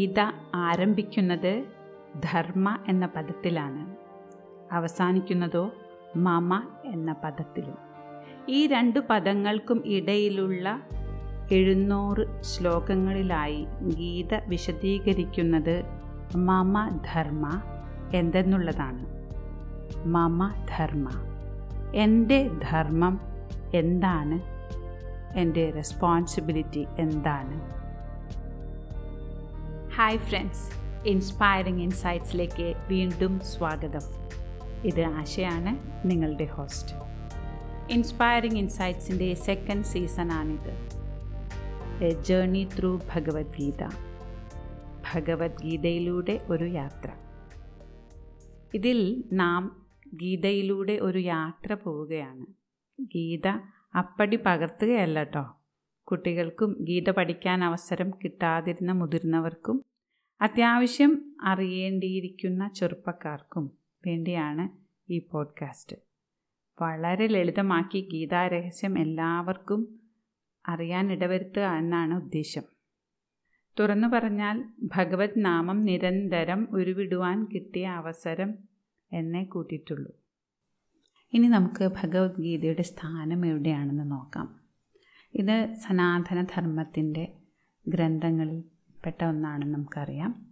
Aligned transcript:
ഗീത 0.00 0.20
ആരംഭിക്കുന്നത് 0.54 1.64
ധർമ്മ 2.16 2.78
എന്ന 2.88 3.06
പദത്തിലാണ്. 3.06 3.96
അവസാനിക്കുന്നതോ 4.74 5.70
മമ 6.16 6.62
എന്ന 6.84 7.14
പദത്തിലും. 7.24 7.74
ഈ 8.48 8.66
രണ്ട് 8.66 9.00
പദങ്ങൾക്കും 9.00 9.82
ഇടയിലുള്ള 9.86 10.82
എഴുന്നൂറ് 11.52 12.42
ശ്ലോകങ്ങളിലായി 12.42 13.66
ഗീത 13.80 14.34
വിശദീകരിക്കുന്നത് 14.34 15.84
മമ 16.36 17.00
ധർമ്മ 17.14 17.62
എന്തെന്നുള്ളതാണ്. 18.14 19.06
മമ 20.06 20.66
ധർമ്മ. 20.78 21.08
എന്റെ 21.94 22.50
ധർമ്മം 22.70 23.20
എന്താണ്? 23.74 24.40
എന്റെ 25.38 25.70
റെസ്പോൺസിബിലിറ്റി 25.70 26.86
എന്താണ്? 26.98 27.79
ഹായ് 30.00 30.18
ഫ്രണ്ട്സ് 30.18 30.66
ഇൻസ്പയറിംഗ് 31.10 31.82
ഇൻസൈറ്റ്സിലേക്ക് 31.86 32.74
വീണ്ടും 32.88 33.40
സ്വാഗതം. 33.40 34.04
ഇത് 34.84 35.00
ആശയാണ് 35.20 35.72
നിങ്ങളുടെ 36.08 36.44
ഹോസ്റ്റ് 36.44 36.94
ഇൻസ്പയറിംഗ് 37.94 38.58
ഇൻസൈറ്റ്സിന്റെ 38.58 39.34
സെക്കൻഡ് 39.34 39.84
സീസണാണിത് 39.84 40.72
എ 42.08 42.10
ജേർണി 42.28 42.68
ത്രൂ 42.76 42.92
ഭഗവത്ഗീത 43.12 43.82
ഭഗവത്ഗീതയിലൂടെ 45.10 46.40
ഒരു 46.48 46.64
യാത്ര. 46.64 47.10
ഇതിൽ 48.74 49.24
നാം 49.32 49.62
ഗീതയിലൂടെ 50.22 50.96
ഒരു 51.08 51.18
യാത്ര 51.18 51.74
പോവുകയാണ്. 51.74 52.46
ഗീത 52.98 53.48
അപ്പടി 54.02 54.36
പകർത്തുകയല്ല 54.48 55.18
കേട്ടോ 55.18 55.44
കുട്ടികൾക്കും 56.08 56.70
ഗീത 56.80 57.10
പഠിക്കാൻ 57.10 57.64
അവസരം 57.64 58.10
കിട്ടാതിരുന്ന 58.10 58.92
മുതിർന്നവർക്കും 58.92 59.89
അത്യാവശ്യം 60.40 61.36
അറിയേണ്ടിയിരിക്കുന്ന 61.42 62.68
ചെറുപ്പക്കാർക്കും 62.68 63.70
വേണ്ടിയാണ് 64.06 64.68
ഈ 65.12 65.18
പോഡ്കാസ്റ്റ്. 65.18 65.96
വളരെ 66.82 67.26
ലളിതമാക്കി 67.26 68.08
ഗീതാരഹസ്യം 68.12 68.98
എല്ലാവർക്കും 68.98 70.00
അറിയാൻ 70.68 71.12
ഇടവരുത്തുക 71.12 71.62
എന്നാണ് 71.62 72.14
ഉദ്ദേശം. 72.14 72.62
തുറന്നു 73.80 74.08
പറഞ്ഞാൽ 74.08 74.64
ഭഗവത് 74.82 75.30
നാമം 75.36 75.82
നിരന്തരം 75.82 76.68
ഉരുവിടുവാൻ 76.70 77.44
കിട്ടിയ 77.44 77.86
അവസരം 77.86 78.54
എന്നെ 79.12 79.44
കൂട്ടിയിട്ടുള്ളൂ. 79.44 80.12
ഇനി 81.32 81.48
നമുക്ക് 81.48 81.90
ഭഗവത്ഗീതയുടെ 82.02 82.82
സ്ഥാനം 82.82 83.46
എവിടെയാണെന്ന് 83.46 84.10
നോക്കാം. 84.10 84.60
ഇത് 85.34 85.74
സനാതനധർമ്മത്തിന്റെ 85.74 87.32
ഗ്രന്ഥങ്ങളിൽ 87.88 88.62
പെട്ട 89.04 89.24
ഒന്നാണെന്ന് 89.24 89.74
നമുക്കറിയാം. 89.74 90.50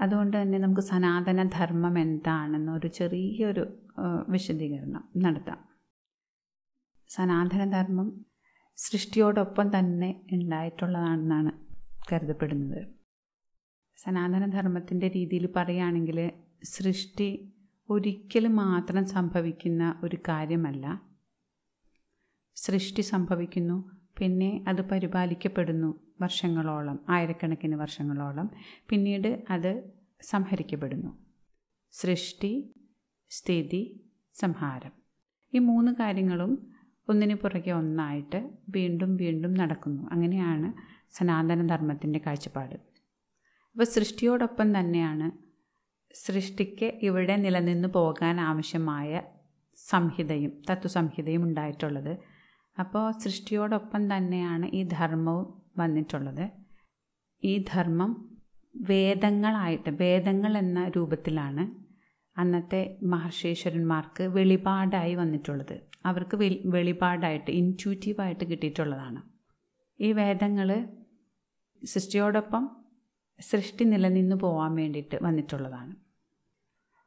അതുകൊണ്ട് 0.00 0.42
തന്നെ 0.42 0.58
നമുക്ക് 0.58 0.80
സനാതന 0.80 1.42
ധർമ്മം 1.42 1.98
എന്താണെന്നൊരു 1.98 2.88
ചെറിയൊരു 2.88 3.64
വിശദീകരണം 4.28 5.08
നടത്താം. 5.16 5.60
സനാതനധർമ്മം 7.08 8.26
സൃഷ്ടിയോടൊപ്പം 8.76 9.78
തന്നെ 9.78 10.20
ഉണ്ടായിട്ടുള്ളതാണെന്നാണ് 10.32 11.52
കരുതപ്പെടുന്നത്. 12.12 12.82
സനാതനധർമ്മത്തിന്റെ 13.96 15.08
രീതിയിൽ 15.08 15.52
പറയുകയാണെങ്കിൽ 15.56 16.32
സൃഷ്ടി 16.64 17.52
ഒരിക്കലും 17.90 18.56
മാത്രം 18.56 19.06
സംഭവിക്കുന്ന 19.06 20.00
ഒരു 20.04 20.16
കാര്യമല്ല. 20.28 21.02
സൃഷ്ടി 22.54 23.00
സംഭവിക്കുന്നു 23.00 23.99
പിന്നെ 24.20 24.64
അത് 24.68 24.88
പരിപാലിക്കപ്പെടുന്നു 24.88 26.00
വർഷങ്ങളോളം 26.20 26.98
ആയിരക്കണക്കിന് 27.08 27.74
വർഷങ്ങളോളം. 27.74 28.50
പിന്നീട് 28.88 29.42
അത് 29.50 29.90
സംഹരിക്കപ്പെടുന്നു. 30.22 31.18
സൃഷ്ടി 31.90 32.74
സ്ഥിതി 33.30 34.00
സംഹാരം. 34.34 34.92
ഈ 35.54 35.58
മൂന്ന് 35.58 35.92
കാര്യങ്ങളും 35.92 36.72
ഒന്നിനു 37.08 37.34
പുറകെ 37.34 37.70
ഒന്നായിട്ട് 37.70 38.50
വീണ്ടും 38.68 39.16
വീണ്ടും 39.16 39.54
നടക്കുന്നു. 39.54 40.08
അങ്ങനെയാണ് 40.12 40.68
സനാതനധർമ്മത്തിന്റെ 41.10 42.20
കാഴ്ചപ്പാട്. 42.26 42.74
അപ്പോൾ 42.74 43.84
സൃഷ്ടിയോടൊപ്പം 43.84 44.78
തന്നെയാണ് 44.78 45.30
സൃഷ്ടിക്ക് 46.14 46.92
ഇവിടെ 47.02 47.36
നിലനിന്ന് 47.36 47.88
പോകാൻ 47.88 48.40
ആവശ്യമായ 48.40 49.22
സംഹിതയും 49.90 50.62
തത്വസംഹിതയും 50.70 51.42
ഉണ്ടായിട്ടുള്ളത്. 51.42 52.18
അപ്പോൾ 52.80 53.12
സൃഷ്ടിയോടൊപ്പം 53.12 54.16
തന്നെയാണ് 54.16 54.66
ഈ 54.66 54.82
ധർമ്മവും 54.82 55.62
വന്നിട്ടുള്ളത്. 55.78 56.50
ഈ 57.44 57.64
ധർമ്മം 57.72 58.38
വേദങ്ങളായിട്ട് 58.76 59.90
വേദങ്ങൾ 59.90 60.58
എന്ന 60.58 60.90
രൂപത്തിലാണ് 60.96 61.64
അന്നത്തെ 62.38 62.98
മഹർഷീശ്വരന്മാർക്ക് 63.02 64.22
വെളിപാടായി 64.22 65.14
വന്നിട്ടുള്ളത്. 65.14 65.80
അവർക്ക് 66.04 66.36
വെളിപാടായിട്ട് 66.64 67.50
ഇന്റ്യൂറ്റീവായിട്ട് 67.50 68.44
കിട്ടിയിട്ടുള്ളതാണ്. 68.44 69.22
ഈ 70.00 70.12
വേദങ്ങൾ 70.12 70.88
സൃഷ്ടിയോടൊപ്പം 71.84 72.76
സൃഷ്ടി 73.40 73.84
നിലനിന്ന് 73.84 74.36
പോകാൻ 74.36 74.74
വേണ്ടിയിട്ട് 74.74 75.18
വന്നിട്ടുള്ളതാണ്. 75.22 75.94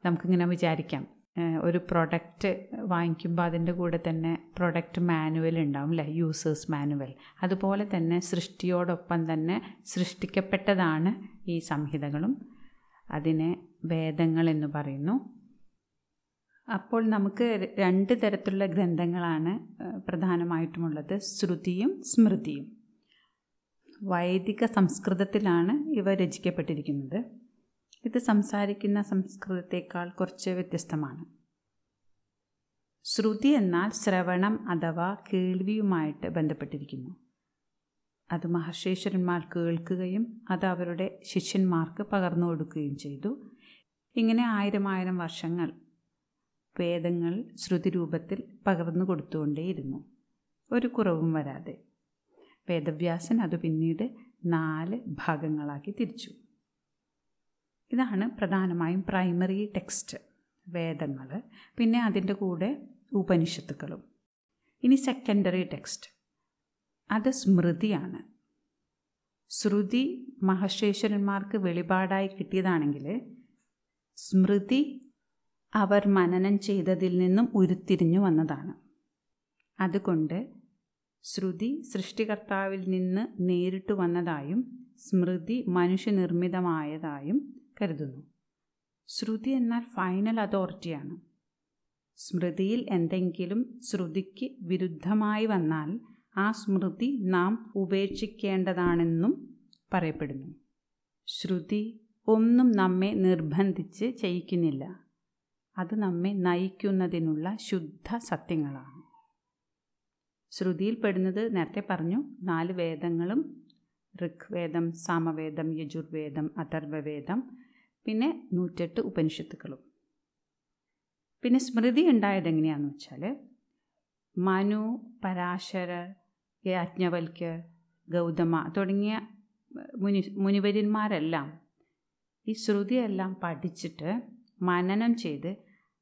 നമുക്കിങ്ങനെ 0.06 0.46
വിചാരിക്കാം. 0.46 1.23
ഒരു 1.62 1.78
പ്രൊഡക്റ്റ് 1.78 2.66
വാങ്ങിക്കുമ്പോൾ 2.76 3.42
അതിന്റെ 3.42 3.72
കൂടെ 3.72 4.00
തന്നെ 4.08 4.50
പ്രൊഡക്റ്റ് 4.56 5.00
മാനുവൽ 5.00 5.58
ഉണ്ടാവും 5.58 5.88
അല്ലേ 5.88 6.06
യൂസേഴ്സ് 6.08 6.70
മാനുവൽ 6.70 7.14
അതുപോലെ 7.42 7.88
തന്നെ 7.96 8.20
സൃഷ്ടിയോടൊപ്പം 8.20 9.32
തന്നെ 9.32 9.82
സൃഷ്ടിക്കപ്പെട്ടതാണ് 9.84 11.12
ഈ 11.50 11.58
സംഹിതകളും. 11.58 12.54
അതിനെ 13.10 13.68
വേദങ്ങൾ 13.84 14.50
എന്ന് 14.50 14.66
പറയുന്നു. 14.66 15.44
അപ്പോൾ 16.74 17.08
നമുക്ക് 17.08 17.74
രണ്ട് 17.78 18.22
തരത്തിലുള്ള 18.22 18.66
ഗ്രന്ഥങ്ങളാണ് 18.66 19.52
പ്രധാനമായിട്ടുമുള്ളത്. 20.08 21.18
ശ്രുതിയും 21.18 22.02
സ്മൃതിയും. 22.02 22.76
വൈദിക 24.02 24.64
സംസ്കൃതത്തിലാണ് 24.64 25.90
ഇവ 25.98 26.14
രചിക്കപ്പെട്ടിരിക്കുന്നത്. 26.14 27.43
ഇത് 28.04 28.18
സംസാരിക്കുന്ന 28.18 29.02
സംസ്കൃതത്തേക്കാൾ 29.02 30.08
കുറച്ച് 30.08 30.50
വ്യത്യസ്തമാണ്. 30.50 31.24
ശ്രുതി 33.04 33.48
എന്നാൽ 33.48 33.90
ശ്രവണം 33.90 34.68
അഥവാ 34.68 35.16
കേൾവിയുമായിട്ട് 35.32 36.26
ബന്ധപ്പെട്ടിരിക്കുന്നു. 36.26 37.16
അത് 38.32 38.46
മഹർഷേശ്വരന്മാർ 38.46 39.48
കേൾക്കുകയും 39.56 40.44
അത് 40.50 40.66
അവരുടെ 40.66 41.20
ശിഷ്യന്മാർക്ക് 41.24 42.02
പകർന്നു 42.02 42.46
കൊടുക്കുകയും 42.46 42.96
ചെയ്തു. 42.96 43.50
ഇങ്ങനെ 44.16 44.44
ആയിരം 44.46 44.88
ആയിരം 44.88 45.18
വർഷങ്ങൾ 45.18 45.72
വേദങ്ങൾ 46.80 47.44
ശ്രുതി 47.56 47.90
രൂപത്തിൽ 47.90 48.42
പകർന്നു 48.66 49.04
കൊടുത്തുകൊണ്ടേയിരുന്നു. 49.04 50.04
ഒരു 50.72 50.86
കുറവും 50.86 51.32
വരാതെ. 51.32 51.82
വേദവ്യാസൻ 52.68 53.40
അത് 53.40 53.60
പിന്നീട് 53.60 54.14
നാല് 54.44 55.00
ഭാഗങ്ങളാക്കി 55.06 55.94
തിരിച്ചു. 56.00 56.30
ഇതാണ് 57.94 58.36
പ്രധാനമായും 58.36 59.02
പ്രൈമറി 59.08 59.72
ടെക്സ്റ്റ് 59.76 60.18
വേദങ്ങൾ 60.66 61.28
പിന്നെ 61.76 61.98
അതിന്റെ 62.02 62.32
കൂടെ 62.32 62.70
ഉപനിഷത്തുക്കളും. 63.12 64.02
ഇനി 64.82 64.94
സെക്കൻഡറി 64.94 65.64
ടെക്സ്റ്റ് 65.64 66.08
അത് 67.10 67.30
സ്മൃതിയാണ്. 67.30 68.20
ശ്രുതി 69.50 70.02
മഹർഷേശ്വരന്മാർക്ക് 70.42 71.56
വെളിപാടായി 71.56 72.28
കിട്ടിയതാണെങ്കിൽ 72.28 73.06
സ്മൃതി 74.18 74.80
അവർ 75.72 76.08
മനനം 76.08 76.58
ചെയ്തതിൽ 76.58 77.18
നിന്നും 77.18 77.48
ഉരുത്തിരിഞ്ഞു 77.54 78.20
വന്നതാണ്. 78.20 78.74
അതുകൊണ്ട് 79.78 80.38
ശ്രുതി 81.24 81.82
സൃഷ്ടികർത്താവിൽ 81.92 82.82
നിന്ന് 82.88 83.26
നേരിട്ട് 83.40 83.92
വന്നതായും 83.92 84.60
സ്മൃതി 84.98 85.64
മനുഷ്യനിർമ്മിതമായതായും 85.68 87.38
കരുതുന്നു. 87.80 88.22
ശ്രുതി 89.08 89.50
എന്നാൽ 89.50 89.80
ഫൈനൽ 89.80 90.40
അതോറിറ്റിയാണ് 90.40 91.16
സ്മൃതിയിൽ 92.16 92.86
എന്തെങ്കിലും 92.90 93.80
ശ്രുതിക്ക് 93.82 94.56
വിരുദ്ധമായി 94.62 95.46
വന്നാൽ 95.46 96.00
ആ 96.36 96.52
സ്മൃതി 96.52 97.20
നാം 97.22 97.72
ഉപേക്ഷിക്കേണ്ടതാണെന്നും 97.76 99.58
പറയപ്പെടുന്നു. 99.92 100.54
ശ്രുതി 101.26 102.00
ഒന്നും 102.28 102.72
നമ്മെ 102.72 103.14
നിർബന്ധിച്ച് 103.14 104.06
ചെയ്യിക്കുന്നില്ല. 104.16 105.04
അത് 105.78 105.94
നമ്മെ 105.94 106.32
നയിക്കുന്നതിനുള്ള 106.32 107.56
ശുദ്ധ 107.60 108.16
സത്യങ്ങളാണ്. 108.16 109.04
ശ്രുതിയിൽ 110.50 110.94
പെടുന്നത് 110.94 111.56
നേരത്തെ 111.56 111.82
പറഞ്ഞു 111.90 112.24
നാല് 112.42 112.72
വേദങ്ങളും 112.72 113.63
ഋഗ്വേദം 114.14 114.92
സാമവേദം 115.06 115.68
യജുർവേദം 115.78 116.50
അഥർവവേദം 116.58 117.40
പിന്നെ 118.06 118.28
നൂറ്റെട്ട് 118.52 119.00
ഉപനിഷത്തുക്കളും. 119.00 119.80
പിന്നെ 121.42 121.58
സ്മൃതി 121.58 122.02
ഉണ്ടായത് 122.08 122.48
എങ്ങനെയാണെന്ന് 122.48 122.88
വെച്ചാൽ 122.88 123.24
മനു 124.36 124.82
പരാശര 125.24 125.90
യാജ്ഞവൽക്യ 126.64 127.48
ഗൗതമ 128.08 128.54
തുടങ്ങിയ 128.76 129.14
മുനി 129.96 130.20
മുനിവര്യന്മാരെല്ലാം 130.36 131.48
ഈ 132.46 132.52
ശ്രുതിയെല്ലാം 132.54 133.32
പഠിച്ചിട്ട് 133.42 134.10
മനനം 134.60 135.14
ചെയ്ത് 135.14 135.52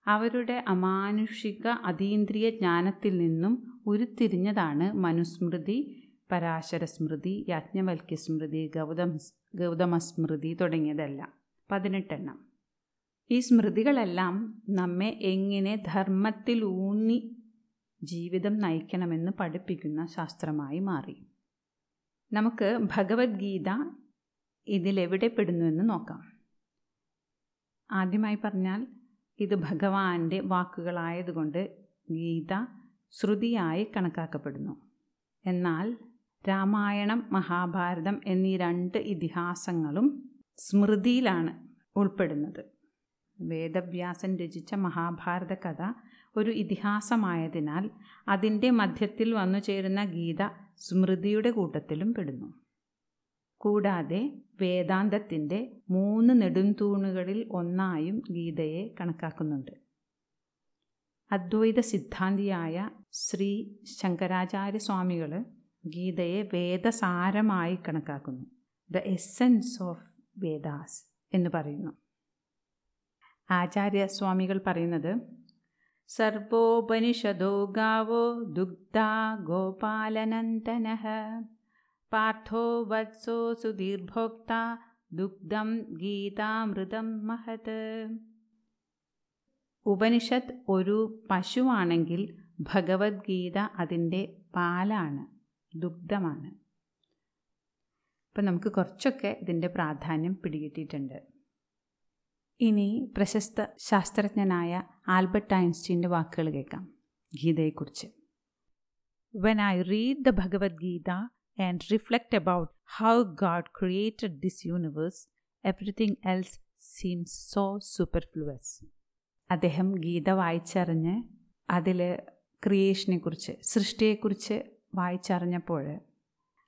അവരുടെ 0.07 0.65
അമാനുഷിക 0.67 1.67
അതീന്ദ്രിയ 1.85 2.51
ജ്ഞാനത്തിൽ 2.51 3.19
നിന്നും 3.19 3.53
ഉരുത്തിരിഞ്ഞതാണ് 3.87 4.93
മനുസ്മൃതി 5.05 5.79
പരാശരസ്മൃതി 6.31 7.47
യാജ്ഞവൽക്യ 7.49 8.17
സ്മൃതി 8.17 8.71
ഗൗതം 8.77 9.19
ഗൗതമസ്മൃതി 9.55 10.55
തുടങ്ങിയതെല്ലാം. 10.55 11.33
പതിനെട്ടെണ്ണം. 11.71 12.47
ഈ 13.31 13.41
സ്മൃതികളെല്ലാം 13.41 14.63
നമ്മെ 14.69 15.09
എങ്ങനെ 15.09 15.85
ധർമ്മത്തിൽ 15.87 16.65
ഊന്നി 16.65 17.37
ജീവിതം 18.03 18.59
നയിക്കണമെന്ന് 18.59 19.33
പഠിപ്പിക്കുന്ന 19.41 20.07
ശാസ്ത്രമായി 20.07 20.79
മാറി. 20.79 21.27
നമുക്ക് 22.33 22.79
ഭഗവത്ഗീത 22.97 23.91
ഇതിലെവിടെ 24.67 25.29
പെടുന്നുവെന്ന് 25.29 25.91
നോക്കാം. 25.91 26.33
ആദ്യമായി 27.91 28.39
പറഞ്ഞാൽ 28.45 28.87
ഇത് 29.41 29.55
ഭഗവാന്റെ 29.55 30.41
വാക്കുകളായതുകൊണ്ട് 30.41 31.87
ഗീത 32.11 32.67
ശ്രുതിയായി 33.11 33.87
കണക്കാക്കപ്പെടുന്നു. 33.97 34.91
എന്നാൽ 35.47 35.97
രാമായണം 36.49 37.29
മഹാഭാരതം 37.33 38.21
എന്നീ 38.27 38.57
രണ്ട് 38.57 38.99
ഇതിഹാസങ്ങളും 38.99 40.07
സ്മൃതിയിലാണ് 40.59 41.53
ഉൾപ്പെടുന്നത്. 41.97 42.63
വേദവ്യാസൻ 43.41 44.37
രചിച്ച 44.37 44.75
മഹാഭാരത 44.75 45.55
കഥ 45.55 45.83
ഒരു 46.37 46.51
ഇതിഹാസമായതിനാൽ 46.51 47.91
അതിന്റെ 48.29 48.71
മധ്യത്തിൽ 48.71 49.33
വന്നു 49.35 49.59
ചേരുന്ന 49.59 50.05
ഗീത 50.05 50.43
സ്മൃതിയുടെ 50.77 51.51
കൂട്ടത്തിലും 51.51 52.15
പെടുന്നു. 52.15 52.49
കൂടാതെ 53.61 54.21
വേദാന്തത്തിന്റെ 54.61 55.59
മൂന്ന് 55.91 56.43
നെടുംതൂണുകളിൽ 56.43 57.49
ഒന്നായും 57.51 58.23
ഗീതയെ 58.31 58.95
കണക്കാക്കുന്നുണ്ട്. 59.01 59.73
അദ്വൈത 61.31 61.81
സിദ്ധാന്തിയായ 61.81 62.91
ശ്രീ 63.13 63.53
ശങ്കരാചാര്യ 64.01 64.79
സ്വാമികൾ 64.79 65.45
ഗീതയെ 65.87 66.43
വേദസാരമായി 66.43 67.79
കണക്കാക്കുന്നു. 67.89 68.47
ദ 68.91 68.97
എസെൻസ് 68.97 69.83
ഓഫ് 69.83 70.03
വേദാസ് 70.39 71.05
എന്ന് 71.35 71.51
പറയുന്നു. 71.55 71.93
ആചാര്യസ്വാമികൾ 73.51 74.61
പറയുന്നത് 74.67 75.21
സർവോപനിഷദോ 76.09 77.65
ഗാവോ 77.65 78.43
ദുഗ്ധ 78.43 78.99
ഗോപാലനന്ദന 79.45 80.95
പാർത്ഥോ 82.13 82.85
വത്സോ 82.85 83.55
സുധീർഭോക്ത 83.55 84.77
ദുഗ്ധം 85.13 85.81
ഗീതാമൃതം 85.89 87.27
മഹത്. 87.27 88.09
ഉപനിഷത്ത് 89.87 90.63
ഒരു 90.69 91.27
പശുവാണെങ്കിൽ 91.31 92.37
ഭഗവത്ഗീത 92.61 93.59
അതിന്റെ 93.59 94.37
പാലാണ്. 94.57 95.42
ദുഗ്ധമാണ്. 95.77 96.47
അപ്പം 98.29 98.45
നമുക്ക് 98.45 98.73
കുറച്ചൊക്കെ 98.73 99.39
ഇതിന്റെ 99.43 99.69
പ്രാധാന്യം 99.69 100.35
പിടികിട്ടിയിട്ടുണ്ട്. 100.35 101.27
ഇനി 102.61 103.13
പ്രശസ്ത 103.17 103.67
ശാസ്ത്രജ്ഞനായ 103.79 104.83
ആൽബർട്ട് 105.09 105.55
ഐൻസ്റ്റീന്റെ 105.55 106.09
വാക്കുകൾ 106.09 106.51
കേൾക്കാം 106.51 106.95
ഗീതയെക്കുറിച്ച്. 107.45 108.07
When 109.37 109.61
I 109.61 109.83
read 109.83 110.25
the 110.25 110.31
Bhagavad Gita 110.31 111.11
and 111.63 111.81
reflect 111.93 112.37
about 112.37 112.73
how 112.99 113.23
God 113.23 113.71
created 113.81 114.41
this 114.41 114.67
universe 114.67 115.29
everything 115.65 116.29
else 116.29 116.61
seems 116.79 117.53
so 117.53 117.79
superfluous 117.79 118.87
അദ്ദേഹം 119.51 119.93
ഗീത 119.93 120.31
വായിച്ചറിഞ്ഞ് 120.31 121.23
അതിൽ 121.71 122.17
ക്രിയേഷനെക്കുറിച്ച് 122.67 123.53
സൃഷ്ടിയെക്കുറിച്ച് 123.63 124.72
വായിച്ചറിഞ്ഞപ്പോൾ 124.95 126.01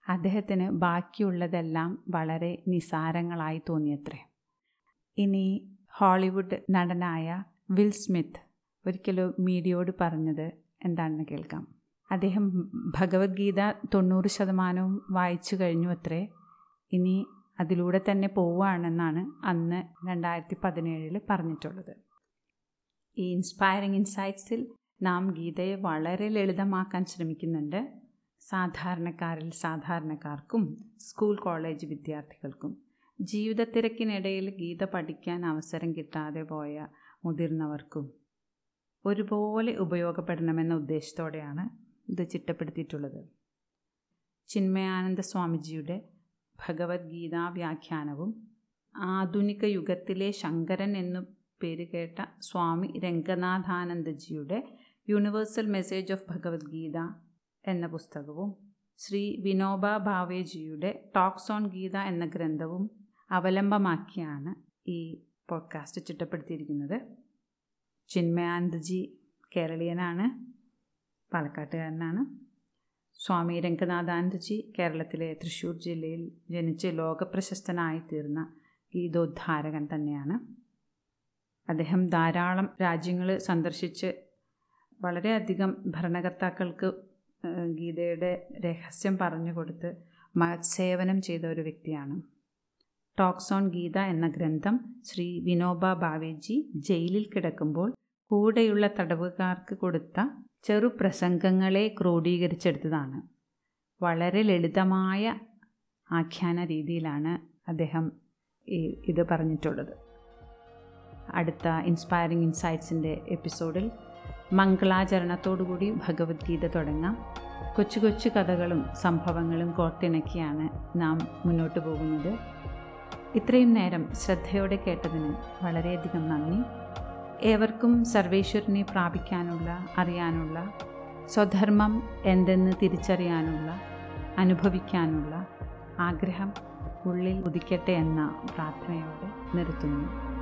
അദ്ദേഹത്തിന് 0.09 0.71
ബാക്കിയുള്ളതെല്ലാം 0.71 2.05
വളരെ 2.09 2.62
നിസാരങ്ങളായി 2.69 3.62
തോന്നിയത്രേ. 3.69 4.19
ഇനി 5.19 5.76
ഹോളിവുഡ് 6.00 6.61
നടനായ 6.71 7.44
വിൽ 7.71 7.91
സ്മിത്ത് 7.91 8.41
ഒരിക്കലും 8.87 9.35
മീഡിയയോട് 9.41 9.93
പറഞ്ഞത് 10.00 10.53
എന്താണെന്ന് 10.85 11.25
കേൾക്കാം. 11.31 11.75
അദ്ദേഹം 12.12 12.71
ഭഗവത്ഗീത 13.00 13.71
തൊണ്ണൂറ് 13.94 14.29
ശതമാനവും 14.29 15.06
വായിച്ചു 15.11 15.56
കഴിഞ്ഞു 15.56 15.88
അത്രേ 15.88 16.29
ഇനി 16.93 17.27
അതിലൂടെ 17.61 18.00
തന്നെ 18.11 18.29
പോവുകയാണെന്നാണ് 18.29 19.47
അന്ന് 19.47 20.09
രണ്ടായിരത്തി 20.09 20.56
പതിനേഴിൽ 20.65 21.20
പറഞ്ഞിട്ടുള്ളത്. 21.31 21.97
ഈ 23.19 23.32
ഇൻസ്പയറിംഗ് 23.32 23.97
ഇൻസൈറ്റ്സിൽ 23.97 24.75
നാം 25.03 25.31
ഗീതയെ 25.31 25.75
വളരെ 25.75 26.29
ലളിതമാക്കാൻ 26.29 27.05
ശ്രമിക്കുന്നുണ്ട്. 27.05 28.04
സാധാരണക്കാരിൽ 28.49 29.50
സാധാരണക്കാർക്കും 29.50 30.76
സ്കൂൾ 30.99 31.37
കോളേജ് 31.37 31.87
വിദ്യാർത്ഥികൾക്കും 31.87 32.73
ജീവിത 33.20 33.64
തിരക്കിനിടയിൽ 33.64 34.50
ഗീത 34.56 34.85
പഠിക്കാൻ 34.85 35.46
അവസരം 35.46 35.93
കിട്ടാതെ 35.96 36.43
പോയ 36.43 36.87
മുതിർന്നവർക്കും 37.25 38.12
ഒരുപോലെ 39.05 39.76
ഉപയോഗപ്പെടണമെന്ന 39.76 40.75
ഉദ്ദേശത്തോടെയാണ് 40.75 41.64
ഇത് 42.12 42.29
ചിട്ടപ്പെടുത്തിയിട്ടുള്ളത്. 42.31 43.20
ചിന്മയാനന്ദ 44.49 45.20
സ്വാമിജിയുടെ 45.20 46.02
ഭഗവത്ഗീതാ 46.69 47.49
വ്യാഖ്യാനവും 47.49 48.31
ആധുനിക 48.96 49.64
യുഗത്തിലെ 49.64 50.31
ശങ്കരൻ 50.31 50.96
എന്നു 50.96 51.20
പേരുകേട്ട 51.62 52.19
സ്വാമി 52.38 53.00
രംഗനാഥാനന്ദജിയുടെ 53.05 54.58
യൂണിവേഴ്സൽ 55.08 55.67
മെസ്സേജ് 55.67 56.12
ഓഫ് 56.12 56.25
ഭഗവത്ഗീത 56.31 56.99
എന്ന 57.66 57.87
പുസ്തകവും 57.87 58.56
ശ്രീ 58.99 59.37
വിനോബ 59.43 59.96
ഭാവേജിയുടെ 59.96 61.11
ടോക്സ് 61.16 61.52
ഓൺ 61.52 61.66
ഗീത 61.66 61.96
എന്ന 61.96 62.26
ഗ്രന്ഥവും 62.26 62.90
അവലംബമാക്കിയാണ് 63.31 64.55
ഈ 64.90 65.22
പോഡ്കാസ്റ്റ് 65.50 66.06
ചിട്ടപ്പെടുത്തിയിരിക്കുന്നത്. 66.06 67.00
ചിന്മയാനന്ദജി 68.08 69.19
കേരളീയനാണ് 69.56 70.52
പാലക്കാട്ടുകാരനാണ്. 71.34 72.44
സ്വാമി 73.15 73.60
രംഗനാഥാനന്ദജി 73.60 74.72
കേരളത്തിലെ 74.79 75.34
തൃശ്ശൂർ 75.34 75.74
ജില്ലയിൽ 75.81 76.32
ജനിച്ച് 76.50 76.89
ലോകപ്രശസ്തനായി 76.91 77.98
തീർന്ന 77.98 78.55
ഗീതോദ്ധാരകൻ 78.94 79.89
തന്നെയാണ്. 79.94 80.55
അദ്ദേഹം 81.69 82.08
ധാരാളം 82.08 82.69
രാജ്യങ്ങൾ 82.82 83.39
സന്ദർശിച്ച് 83.39 84.12
വളരെയധികം 85.00 85.77
ഭരണകർത്താക്കൾക്ക് 85.86 86.93
ഗീതയുടെ 87.74 88.48
രഹസ്യം 88.60 89.19
പറഞ്ഞു 89.20 89.53
കൊടുത്ത് 89.53 89.96
സേവനം 90.60 91.22
ചെയ്ത 91.22 91.44
ഒരു 91.46 91.60
വ്യക്തിയാണ്. 91.60 92.22
ടോക്സ് 93.19 93.55
ഓൺ 93.55 93.69
ഗീത 93.69 93.98
എന്ന 93.98 94.29
ഗ്രന്ഥം 94.29 95.03
ശ്രീ 95.05 95.41
വിനോബ 95.44 95.93
ഭാവേജി 95.93 96.70
ജയിലിൽ 96.74 97.31
കിടക്കുമ്പോൾ 97.34 97.94
കൂടെയുള്ള 98.31 98.91
തടവുകാർക്ക് 99.01 99.74
കൊടുത്ത 99.77 100.20
ചെറു 100.63 100.86
പ്രസംഗങ്ങളെ 100.86 101.94
ക്രോഡീകരിച്ചെടുത്തതാണ്. 102.01 103.20
വളരെ 104.03 104.43
ലളിതമായ 104.43 105.41
ആഖ്യാന 106.13 106.65
രീതിയിലാണ് 106.65 107.32
അദ്ദേഹം 107.70 108.13
ഇത് 109.08 109.29
പറഞ്ഞിട്ടുള്ളത്. 109.29 109.94
അടുത്ത 111.34 111.69
ഇൻസ്പയറിംഗ് 111.69 112.43
ഇൻസൈറ്റ്സിന്റെ 112.43 113.20
എപ്പിസോഡിൽ 113.29 113.91
മംഗളാചരണത്തോടുകൂടി 114.55 115.91
ഭഗവത്ഗീത 115.91 116.67
തുടങ്ങാം. 116.67 117.15
കൊച്ചു 117.77 117.99
കൊച്ചു 117.99 118.29
കഥകളും 118.29 118.87
സംഭവങ്ങളും 119.03 119.70
കോർത്തിണക്കിയാണ് 119.70 120.69
നാം 121.01 121.19
മുന്നോട്ട് 121.46 121.81
പോകുന്നത്. 121.81 122.39
ഇത്രയും 123.34 123.75
നേരം 123.75 124.08
ശ്രദ്ധയോടെ 124.15 124.77
കേട്ടതിന് 124.77 125.34
വളരെയധികം 125.65 126.29
നന്ദി. 126.29 126.61
ഏവർക്കും 127.46 128.05
സർവേശ്വരനെ 128.05 128.82
പ്രാപിക്കാനുള്ള 128.82 129.87
അറിയാനുള്ള 129.99 130.70
സ്വധർമ്മം 131.29 132.03
എന്തെന്ന് 132.25 132.73
തിരിച്ചറിയാനുള്ള 132.82 133.81
അനുഭവിക്കാനുള്ള 134.39 135.46
ആഗ്രഹം 136.01 136.53
ഉള്ളിൽ 137.06 137.43
ഉദിക്കട്ടെ 137.46 137.93
എന്ന 137.93 138.34
പ്രാർത്ഥനയോടെ 138.55 139.56
നിർത്തുന്നു. 139.56 140.33